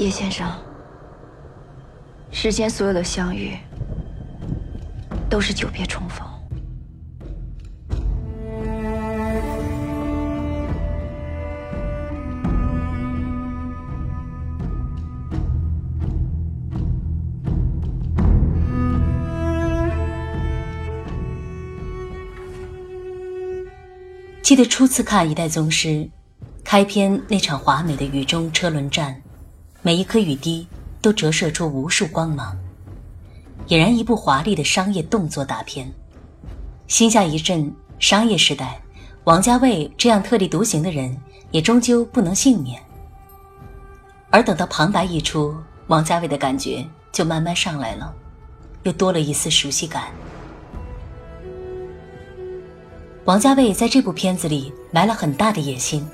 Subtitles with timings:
[0.00, 0.50] 叶先生，
[2.30, 3.54] 世间所有的相遇，
[5.28, 6.26] 都是久别重逢。
[24.40, 25.88] 记得初次看《一代宗师》，
[26.64, 29.20] 开篇那场华美的雨中车轮战，
[29.82, 30.66] 每一颗雨滴
[31.00, 32.54] 都折射出无数光芒，
[33.66, 35.90] 俨然一部华丽的商业动作大片。
[36.86, 38.78] 心下一震，商业时代，
[39.24, 41.16] 王家卫这样特立独行的人，
[41.50, 42.78] 也终究不能幸免。
[44.28, 48.14] 而等到旁白一出，王家卫的感觉就慢慢上来了，
[48.82, 50.08] 又多了一丝熟悉感。
[53.24, 56.06] 王家卫在这部片子里埋了很大的野心，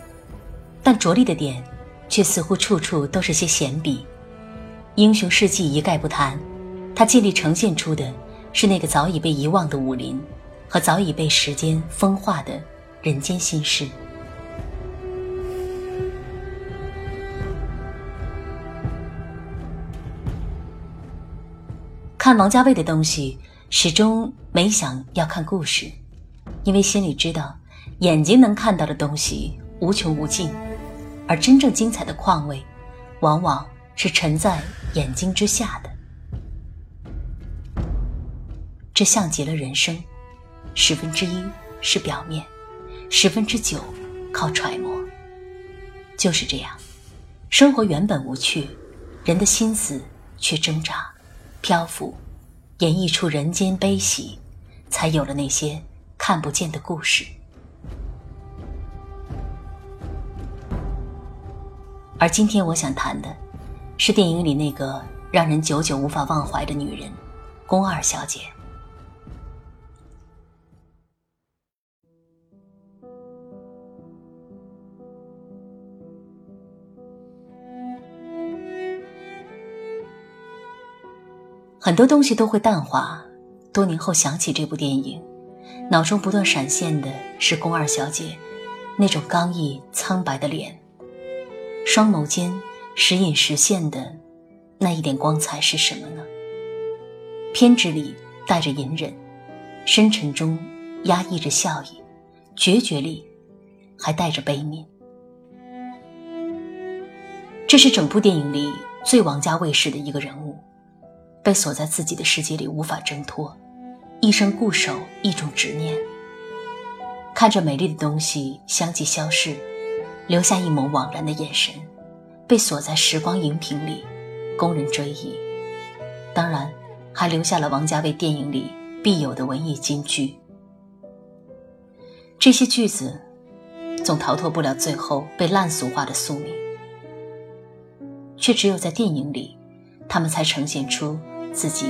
[0.84, 1.64] 但着力的点
[2.08, 4.04] 却似乎处处都是些闲笔。
[4.94, 6.38] 英雄事迹一概不谈，
[6.94, 8.12] 他尽力呈现出的
[8.52, 10.20] 是那个早已被遗忘的武林，
[10.68, 12.60] 和早已被时间风化的
[13.02, 13.86] 人间心事。
[22.16, 23.38] 看王家卫的东西，
[23.70, 25.86] 始终没想要看故事。
[26.64, 27.54] 因为心里知道，
[28.00, 30.50] 眼睛能看到的东西无穷无尽，
[31.28, 32.62] 而真正精彩的况味，
[33.20, 34.62] 往往是沉在
[34.94, 35.90] 眼睛之下的。
[38.94, 40.02] 这像极了人生，
[40.74, 41.44] 十分之一
[41.80, 42.44] 是表面，
[43.10, 43.78] 十分之九
[44.32, 44.96] 靠揣摩。
[46.16, 46.70] 就是这样，
[47.50, 48.68] 生活原本无趣，
[49.24, 50.00] 人的心思
[50.38, 51.06] 却挣扎、
[51.60, 52.16] 漂浮，
[52.78, 54.38] 演绎出人间悲喜，
[54.88, 55.82] 才有了那些。
[56.18, 57.26] 看不见的故事，
[62.18, 63.28] 而今天我想谈的，
[63.98, 67.10] 是电影里那个让人久久无法忘怀的女人——
[67.66, 68.40] 宫二小姐。
[81.78, 83.22] 很多东西都会淡化，
[83.74, 85.22] 多年后想起这部电影。
[85.90, 88.36] 脑中不断闪现的是宫二小姐
[88.98, 90.76] 那种刚毅苍白的脸，
[91.88, 92.52] 双眸间
[92.96, 94.12] 时隐时现的
[94.76, 96.22] 那一点光彩是什么呢？
[97.54, 98.12] 偏执里
[98.44, 99.14] 带着隐忍，
[99.86, 100.58] 深沉中
[101.04, 102.02] 压抑着笑意，
[102.56, 103.24] 决绝里
[103.96, 104.84] 还带着悲悯。
[107.68, 108.72] 这是整部电影里
[109.04, 110.58] 最王家卫式的一个人物，
[111.44, 113.56] 被锁在自己的世界里无法挣脱。
[114.20, 115.96] 一生固守一种执念，
[117.32, 119.56] 看着美丽的东西相继消逝，
[120.26, 121.74] 留下一抹惘然的眼神，
[122.48, 124.04] 被锁在时光荧屏里，
[124.58, 125.34] 供人追忆。
[126.34, 126.72] 当然，
[127.12, 128.70] 还留下了王家卫电影里
[129.02, 130.34] 必有的文艺金句。
[132.38, 133.20] 这些句子，
[134.04, 136.52] 总逃脱不了最后被烂俗化的宿命，
[138.36, 139.56] 却只有在电影里，
[140.08, 141.18] 他们才呈现出
[141.52, 141.86] 自己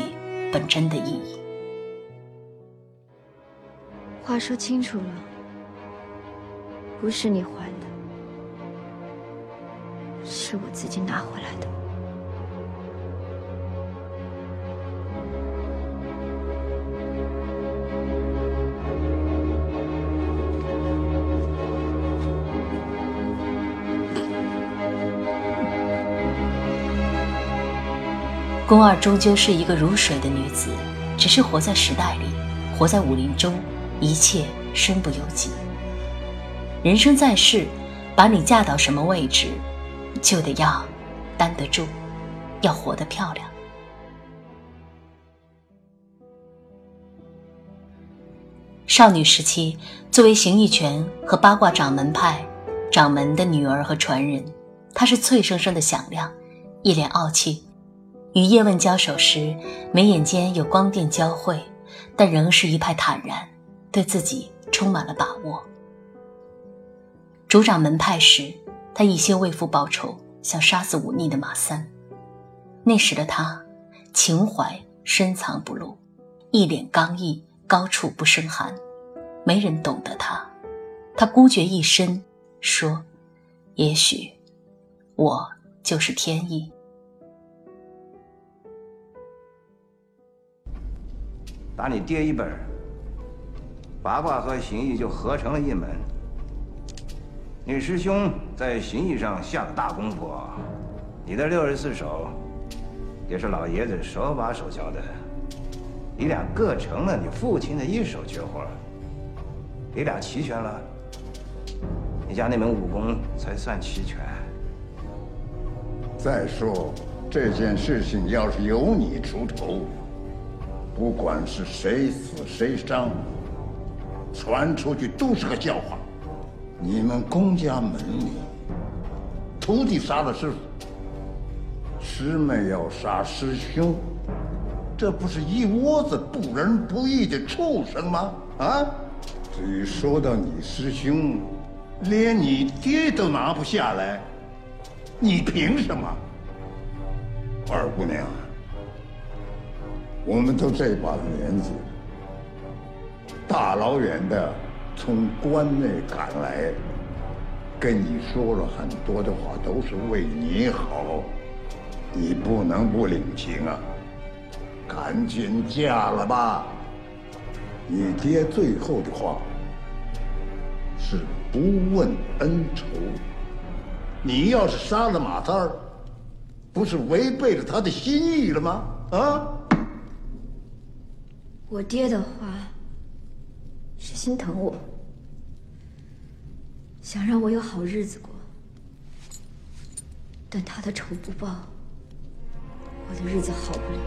[0.52, 1.40] 本真的意义。
[4.22, 5.14] 话说清楚了，
[7.00, 7.50] 不是你怀，
[10.28, 11.66] 是我自己拿回来的。
[28.66, 30.70] 宫二终究是一个如水的女子，
[31.16, 32.24] 只是活在时代里，
[32.76, 33.54] 活在武林中。
[33.98, 34.44] 一切
[34.74, 35.48] 身不由己。
[36.82, 37.66] 人生在世，
[38.14, 39.46] 把你嫁到什么位置，
[40.16, 40.84] 就得要
[41.38, 41.86] 担得住，
[42.62, 43.46] 要活得漂亮。
[48.86, 49.76] 少女时期，
[50.10, 52.44] 作为形意拳和八卦掌门派
[52.90, 54.44] 掌门的女儿和传人，
[54.94, 56.32] 她是脆生生的响亮，
[56.82, 57.62] 一脸傲气。
[58.32, 59.56] 与叶问交手时，
[59.92, 61.60] 眉眼间有光电交汇，
[62.14, 63.46] 但仍是一派坦然。
[63.92, 65.62] 对自己充满了把握。
[67.48, 68.52] 主掌门派时，
[68.98, 71.86] 他一心为父报仇，想杀死忤逆的马三。
[72.82, 73.62] 那时的他，
[74.14, 75.98] 情怀深藏不露，
[76.50, 78.74] 一脸刚毅，高处不胜寒，
[79.44, 80.50] 没人懂得他。
[81.14, 82.24] 他孤绝一身，
[82.62, 83.04] 说
[83.76, 84.32] ：“也许，
[85.14, 85.46] 我
[85.82, 86.72] 就是天意。”
[91.76, 92.50] 打你爹一本。
[94.02, 95.86] 八卦和形意就合成了一门。
[97.68, 100.30] 你师兄在形意上下了大功夫，
[101.24, 102.28] 你的六十四手，
[103.28, 105.02] 也是老爷子手把手教的。
[106.16, 108.64] 你俩各成了你父亲的一手绝活，
[109.92, 110.80] 你俩齐全了，
[112.28, 114.18] 你家那门武功才算齐全。
[116.16, 116.94] 再说
[117.28, 119.80] 这件事情要是由你出头，
[120.94, 123.10] 不管是谁死谁伤，
[124.32, 125.98] 传出去都是个笑话。
[126.78, 128.32] 你们公家门里，
[129.60, 130.56] 徒弟杀了师傅。
[132.00, 133.94] 师妹要杀师兄，
[134.96, 138.32] 这不是一窝子不仁不义的畜生吗？
[138.58, 138.86] 啊！
[139.54, 141.40] 至于说到你师兄，
[142.02, 144.20] 连你爹都拿不下来，
[145.18, 146.06] 你凭什么？
[147.70, 148.24] 二姑娘，
[150.24, 151.70] 我们都这把年纪，
[153.48, 154.52] 大老远的
[154.96, 156.72] 从关内赶来，
[157.78, 161.22] 跟你说了很多的话，都是为你好。
[162.12, 163.78] 你不能不领情啊！
[164.88, 166.66] 赶紧嫁了吧！
[167.86, 169.36] 你爹最后的话
[170.98, 171.18] 是
[171.52, 171.58] 不
[171.94, 172.86] 问恩仇。
[174.22, 175.72] 你要是杀了马三儿，
[176.72, 178.84] 不是违背了他的心意了吗？
[179.10, 179.46] 啊！
[181.68, 182.26] 我爹的话
[183.98, 184.74] 是心疼我，
[187.02, 188.30] 想让我有好日子过，
[190.48, 191.48] 但他的仇不报。
[193.08, 193.98] 我的日子好不了。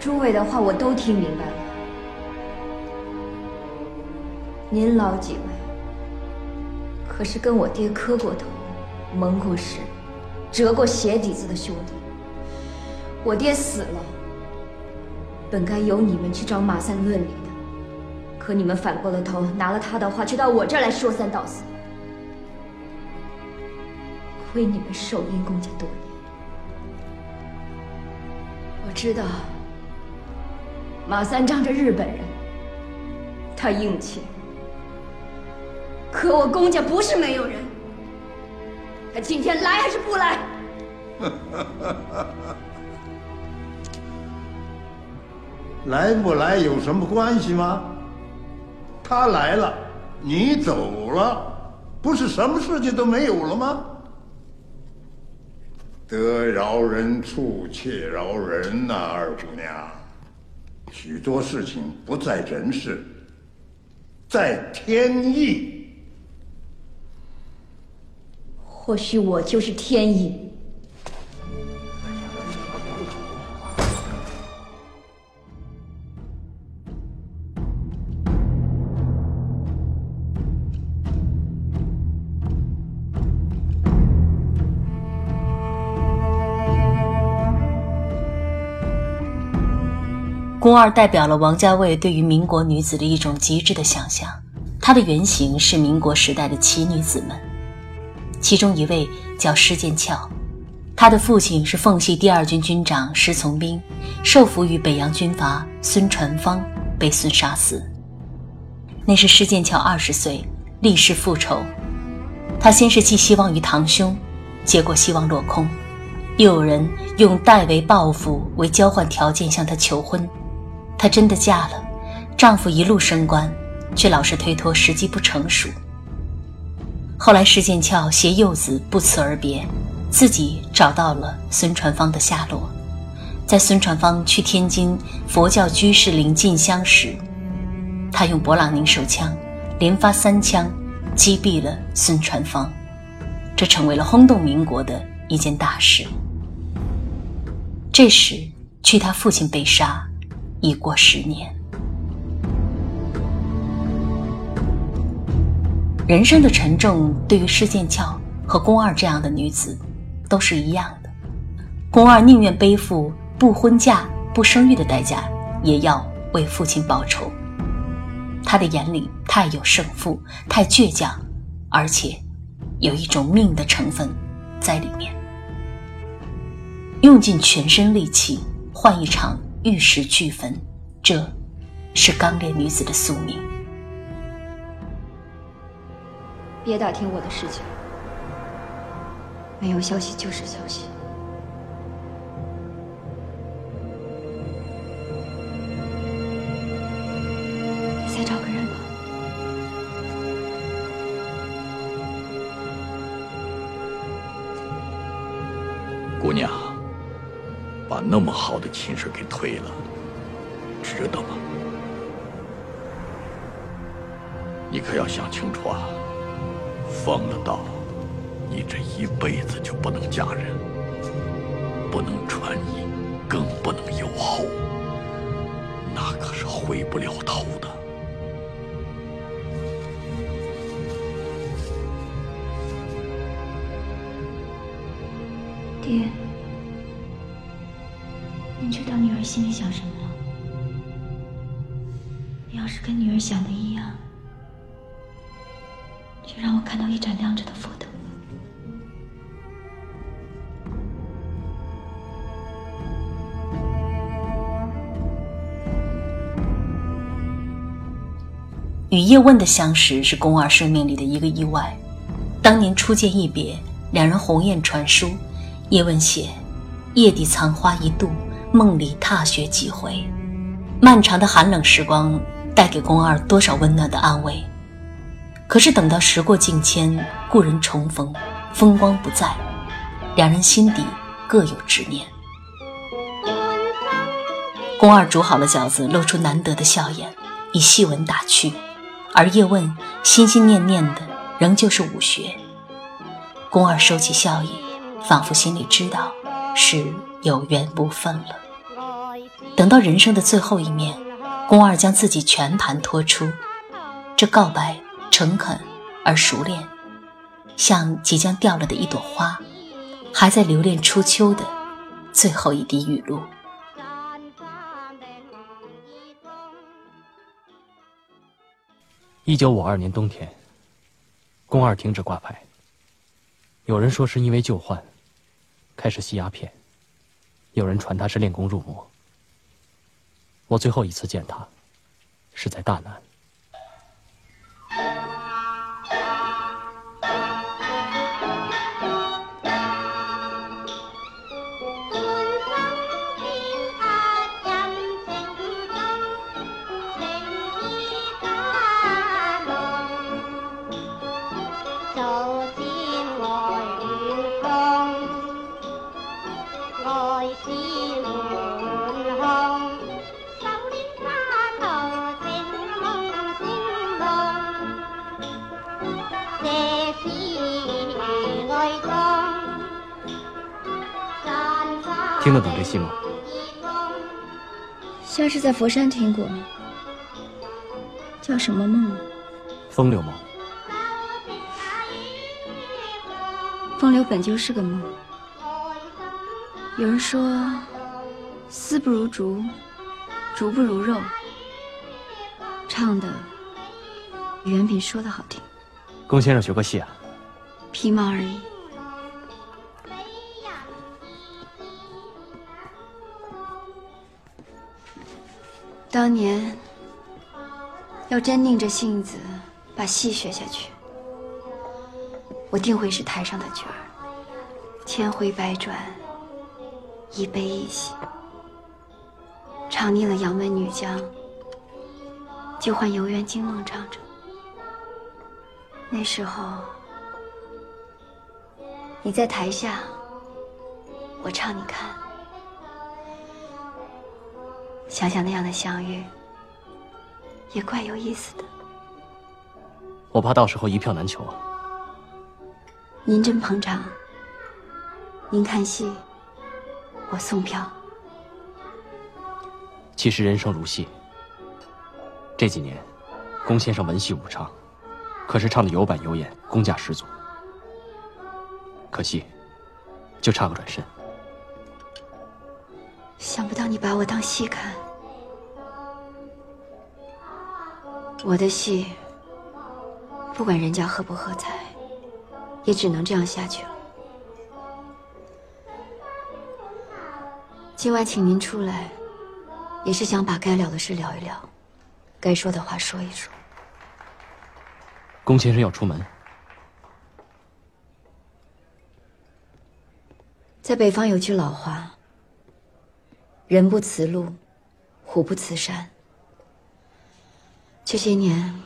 [0.00, 1.56] 诸位的话我都听明白了。
[4.68, 5.38] 您老几位
[7.08, 8.46] 可是跟我爹磕过头、
[9.16, 9.78] 盟过誓、
[10.50, 11.92] 折过鞋底子的兄弟。
[13.24, 14.00] 我爹死了，
[15.50, 17.50] 本该由你们去找马三论理的，
[18.38, 21.62] 可你们反过了头，拿了他的话，却到我这儿来说三道四。
[24.52, 25.98] 亏你们受阴公家多年，
[28.86, 29.22] 我知道
[31.08, 32.18] 马三仗着日本人，
[33.56, 34.22] 他硬气。
[36.10, 37.56] 可我公家不是没有人，
[39.14, 40.38] 他今天来还是不来？
[45.86, 47.82] 来不来有什么关系吗？
[49.02, 49.74] 他来了，
[50.22, 51.52] 你走了，
[52.00, 53.84] 不是什么事情都没有了吗？
[56.08, 59.66] 得饶人处且饶人呐，二姑娘。
[60.90, 63.02] 许多事情不在人世，
[64.28, 65.88] 在天意。
[68.64, 70.41] 或许我就是天意。
[90.72, 94.26] 宫二代表了王家卫对于民国女子的一种极致的想象，
[94.80, 97.38] 她的原型是民国时代的奇女子们，
[98.40, 99.06] 其中一位
[99.38, 100.26] 叫施剑翘，
[100.96, 103.78] 她的父亲是奉系第二军军长施从兵，
[104.24, 106.58] 受俘于北洋军阀孙传芳，
[106.98, 107.82] 被孙杀死。
[109.04, 110.42] 那是施剑翘二十岁，
[110.80, 111.58] 立誓复仇，
[112.58, 114.16] 他先是寄希望于堂兄，
[114.64, 115.68] 结果希望落空，
[116.38, 116.88] 又有人
[117.18, 120.26] 用代为报复为交换条件向他求婚。
[121.02, 121.82] 她真的嫁了，
[122.36, 123.52] 丈夫一路升官，
[123.96, 125.68] 却老是推脱时机不成熟。
[127.18, 129.66] 后来施剑翘携幼子不辞而别，
[130.12, 132.70] 自己找到了孙传芳的下落，
[133.48, 137.16] 在孙传芳去天津佛教居士林进香时，
[138.12, 139.36] 他用勃朗宁手枪
[139.80, 140.70] 连发三枪
[141.16, 142.72] 击毙了孙传芳，
[143.56, 146.06] 这成为了轰动民国的一件大事。
[147.92, 148.36] 这时，
[148.84, 150.00] 去他父亲被杀。
[150.62, 151.52] 已过十年，
[156.06, 158.16] 人生的沉重对于施剑翘
[158.46, 159.76] 和宫二这样的女子
[160.28, 161.10] 都是一样的。
[161.90, 165.24] 宫二宁愿背负不婚嫁、不生育的代价，
[165.64, 167.28] 也要为父亲报仇。
[168.44, 171.10] 他的眼里太有胜负，太倔强，
[171.70, 172.16] 而且
[172.78, 174.08] 有一种命的成分
[174.60, 175.12] 在里面，
[177.00, 178.38] 用尽全身力气
[178.72, 179.36] 换一场。
[179.64, 180.52] 玉石俱焚，
[181.04, 181.24] 这
[181.94, 183.38] 是刚烈女子的宿命。
[186.64, 187.62] 别打听我的事情，
[189.60, 190.86] 没有消息就是消息。
[208.12, 209.70] 那么好的亲事给推了，
[210.82, 211.28] 值得吗？
[214.70, 215.88] 你可要想清楚啊！
[216.90, 217.60] 封了道，
[218.50, 220.54] 你这一辈子就不能嫁人，
[221.90, 222.84] 不能传衣，
[223.26, 224.44] 更不能有后，
[225.94, 227.68] 那可是回不了头的。
[235.80, 236.08] 爹，
[239.22, 240.08] 儿心里想什么了？
[242.50, 243.84] 要是跟女儿想的一样。
[246.26, 247.88] 就让我看到一盏亮着的佛灯。
[258.90, 261.76] 与叶问的相识是宫二生命里的一个意外。
[262.42, 263.56] 当年初见一别，
[263.92, 265.08] 两人鸿雁传书。
[265.70, 266.28] 叶问写
[266.94, 268.10] ：“夜底藏花一度，
[268.52, 270.04] 梦里踏雪几回。”
[270.80, 272.20] 漫长的寒冷时光
[272.54, 274.42] 带给宫二多少温暖的安慰。
[275.46, 278.12] 可是等到时过境迁，故人重逢，
[278.52, 279.32] 风光不再，
[280.16, 280.82] 两人心底
[281.28, 282.06] 各有执念。
[284.78, 287.14] 宫二煮好了饺子，露出难得的笑颜，
[287.52, 288.52] 以细文打趣，
[289.14, 291.02] 而叶问心心念念的
[291.38, 292.34] 仍旧是武学。
[293.50, 294.50] 宫二收起笑意，
[295.04, 296.10] 仿佛心里知道
[296.56, 296.92] 是
[297.22, 298.41] 有缘不分了。
[299.62, 300.92] 等到人生的最后一面，
[301.46, 303.30] 宫二将自己全盘托出，
[304.16, 304.76] 这告白。
[305.08, 305.56] 诚恳
[306.04, 306.68] 而熟练，
[307.56, 309.38] 像即将掉了的一朵花，
[310.12, 311.46] 还在留恋初秋的
[312.12, 313.22] 最后一滴雨露。
[319.22, 320.28] 一九五二年冬天，
[321.46, 322.42] 宫二停止挂牌。
[323.66, 324.82] 有人说是因为旧患，
[325.76, 326.50] 开始吸鸦片；
[327.52, 328.84] 有人传他是练功入魔。
[330.52, 331.48] 我最后一次见他，
[332.34, 333.00] 是在大难。
[372.22, 372.88] 听得懂这戏吗？
[375.04, 376.28] 像是在佛山听过，
[378.20, 378.96] 叫什么梦？
[379.68, 380.14] 风流梦。
[383.78, 384.80] 风流本就是个梦。
[386.78, 387.52] 有人说，
[388.48, 389.42] 丝不如竹，
[390.36, 391.00] 竹不如肉。
[392.68, 393.08] 唱的
[394.44, 395.42] 远比说的好听。
[396.06, 396.88] 龚先生学过戏啊？
[397.72, 398.40] 皮毛而已。
[405.92, 406.56] 当年
[408.08, 409.18] 要真拧着性子
[409.76, 410.70] 把戏学下去，
[412.48, 413.76] 我定会是台上的角儿，
[414.86, 415.76] 千回百转，
[417.12, 417.92] 一悲一喜，
[419.68, 420.98] 唱腻了杨门女将，
[422.58, 423.98] 就换游园惊梦唱着。
[425.90, 426.42] 那时候
[429.02, 429.80] 你在台下，
[431.22, 432.01] 我唱你看。
[434.92, 436.04] 想想那样的相遇，
[437.54, 438.44] 也怪有意思的。
[440.10, 441.34] 我怕到时候一票难求啊。
[443.02, 443.82] 您真捧场。
[445.30, 445.90] 您看戏，
[447.08, 447.66] 我送票。
[449.96, 450.86] 其实人生如戏。
[452.36, 452.76] 这几年，
[453.46, 454.50] 龚先生文戏武唱，
[455.26, 457.06] 可是唱的有板有眼，功架十足。
[458.90, 459.24] 可惜，
[460.20, 460.84] 就差个转身。
[463.22, 464.74] 想不到你把我当戏看，
[468.24, 468.92] 我的戏，
[470.34, 471.56] 不管人家喝不喝彩，
[472.64, 473.70] 也只能这样下去了。
[477.76, 478.90] 今晚请您出来，
[479.84, 481.48] 也是想把该聊的事聊一聊，
[482.18, 483.32] 该说的话说一说。
[485.22, 486.04] 龚先生要出门，
[490.60, 491.88] 在北方有句老话。
[493.52, 494.34] 人不辞路，
[495.04, 495.90] 虎不辞山。
[497.84, 498.62] 这些年，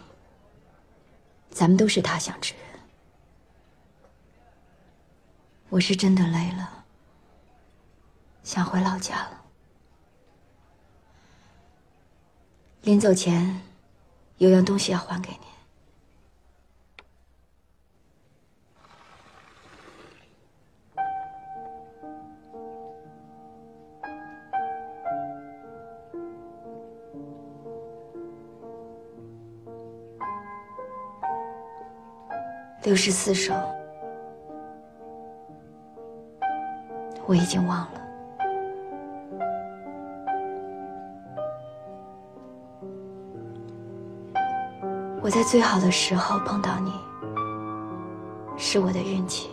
[1.50, 2.62] 咱们都是他乡之人。
[5.70, 6.84] 我是真的累了，
[8.44, 9.42] 想回老家了。
[12.82, 13.60] 临走前，
[14.38, 15.55] 有样东西要还给你。
[32.86, 33.52] 六十四首，
[37.26, 38.00] 我已经忘了。
[45.20, 46.92] 我在最好的时候碰到你，
[48.56, 49.50] 是我的运气。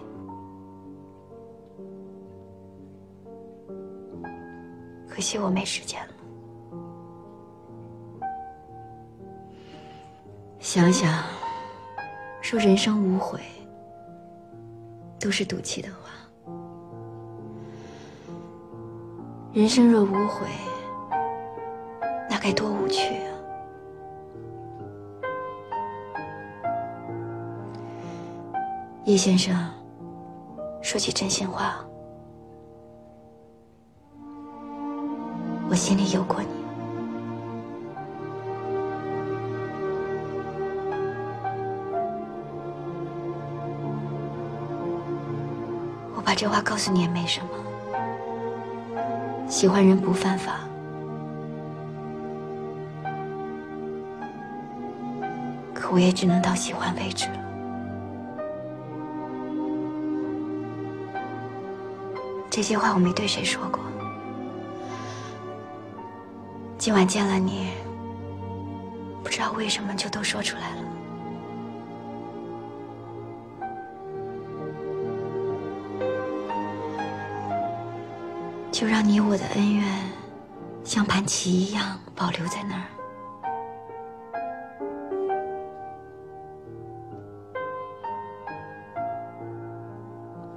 [5.10, 6.14] 可惜我没时间了。
[10.60, 11.43] 想想。
[12.54, 13.40] 说人生无悔，
[15.20, 16.12] 都是赌气的话。
[19.52, 20.46] 人生若无悔，
[22.30, 23.34] 那该多无趣啊！
[29.06, 29.56] 叶先生，
[30.80, 31.84] 说句真心话，
[35.68, 36.53] 我心里有过你。
[46.24, 47.50] 我把这话告诉你也没什么。
[49.50, 50.62] 喜欢人不犯法，
[55.74, 57.40] 可我也只能到喜欢为止了。
[62.50, 63.82] 这些话我没对谁说过，
[66.78, 67.68] 今晚见了你，
[69.22, 70.83] 不知道为什么就都说出来了。
[78.74, 79.86] 就让你我的恩怨，
[80.84, 82.84] 像盘棋一样保留在那儿。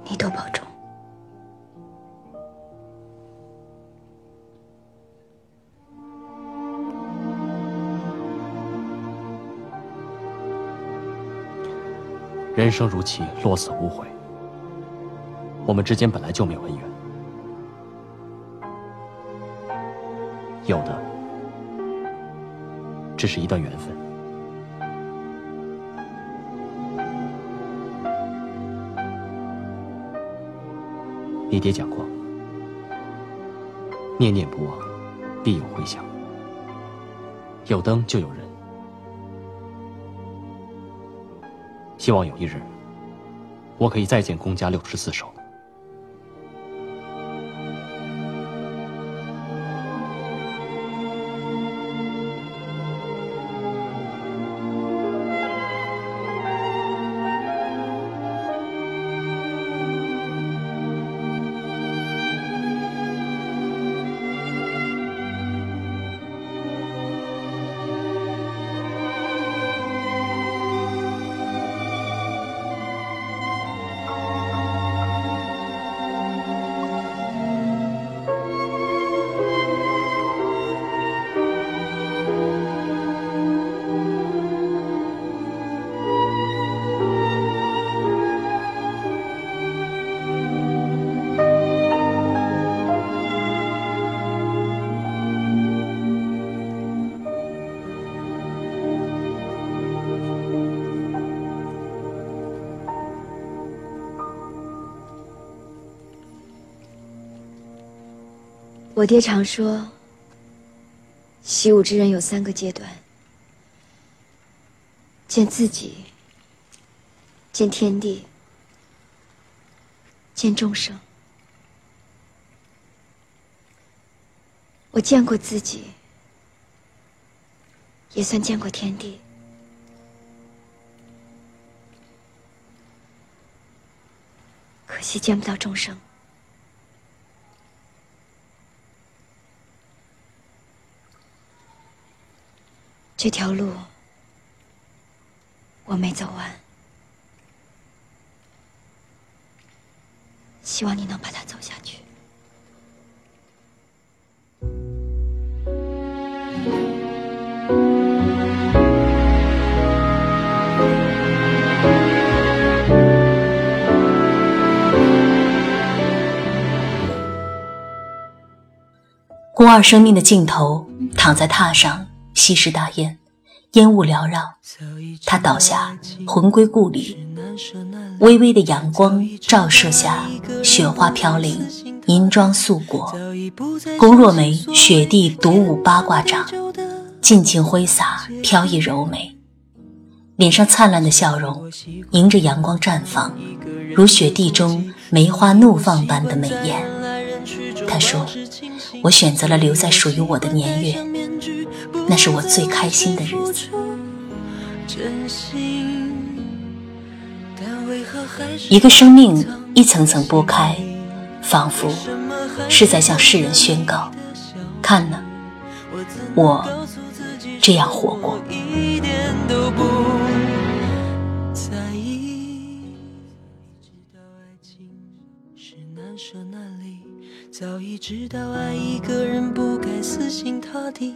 [0.03, 0.65] 你多保重。
[12.55, 14.07] 人生如棋，落子无悔。
[15.67, 16.96] 我们之间本来就没有恩怨。
[20.67, 21.01] 有的，
[23.15, 23.95] 只是一段缘分。
[31.49, 32.05] 你爹讲过，
[34.19, 34.77] 念念不忘，
[35.41, 36.03] 必有回响。
[37.67, 38.39] 有灯就有人，
[41.97, 42.61] 希望有一日，
[43.77, 45.27] 我可以再见公家六十四手。
[108.97, 109.91] 我爹常说，
[111.43, 112.97] 习武之人有三个阶段：
[115.27, 116.05] 见自己、
[117.53, 118.25] 见天地、
[120.33, 120.99] 见众生。
[124.89, 125.83] 我见过自己，
[128.15, 129.19] 也算见过天地，
[134.87, 135.95] 可惜见不到众生。
[143.27, 143.73] 这条路
[145.83, 146.49] 我没走完，
[150.63, 151.97] 希望你能把它走下去。
[169.53, 172.06] 宫二生命的尽头，躺在榻上
[172.37, 173.17] 吸食大烟，
[173.73, 174.41] 烟雾缭绕，
[175.25, 175.97] 他倒下，
[176.27, 177.17] 魂归故里。
[178.19, 180.29] 微微的阳光照射下，
[180.63, 181.59] 雪花飘零，
[182.05, 183.11] 银装素裹。
[183.97, 186.47] 宫若梅雪地独舞八卦掌，
[187.21, 189.35] 尽情挥洒，飘逸柔美，
[190.35, 191.69] 脸上灿烂的笑容
[192.11, 193.35] 迎着阳光绽放，
[193.95, 196.85] 如雪地中梅花怒放般的美艳。
[197.87, 198.27] 他说
[199.01, 201.26] ：“我选择了留在属于我的年月，
[202.07, 203.67] 那是我最开心的日子。”
[208.69, 210.75] 一个生命一层层剥开，
[211.41, 211.89] 仿佛
[212.69, 214.11] 是在向世人宣告：
[214.81, 215.21] 看呢，
[216.35, 216.65] 我
[217.61, 218.39] 这样活过。
[227.51, 231.15] 早已知道爱一个人不该死心塌地，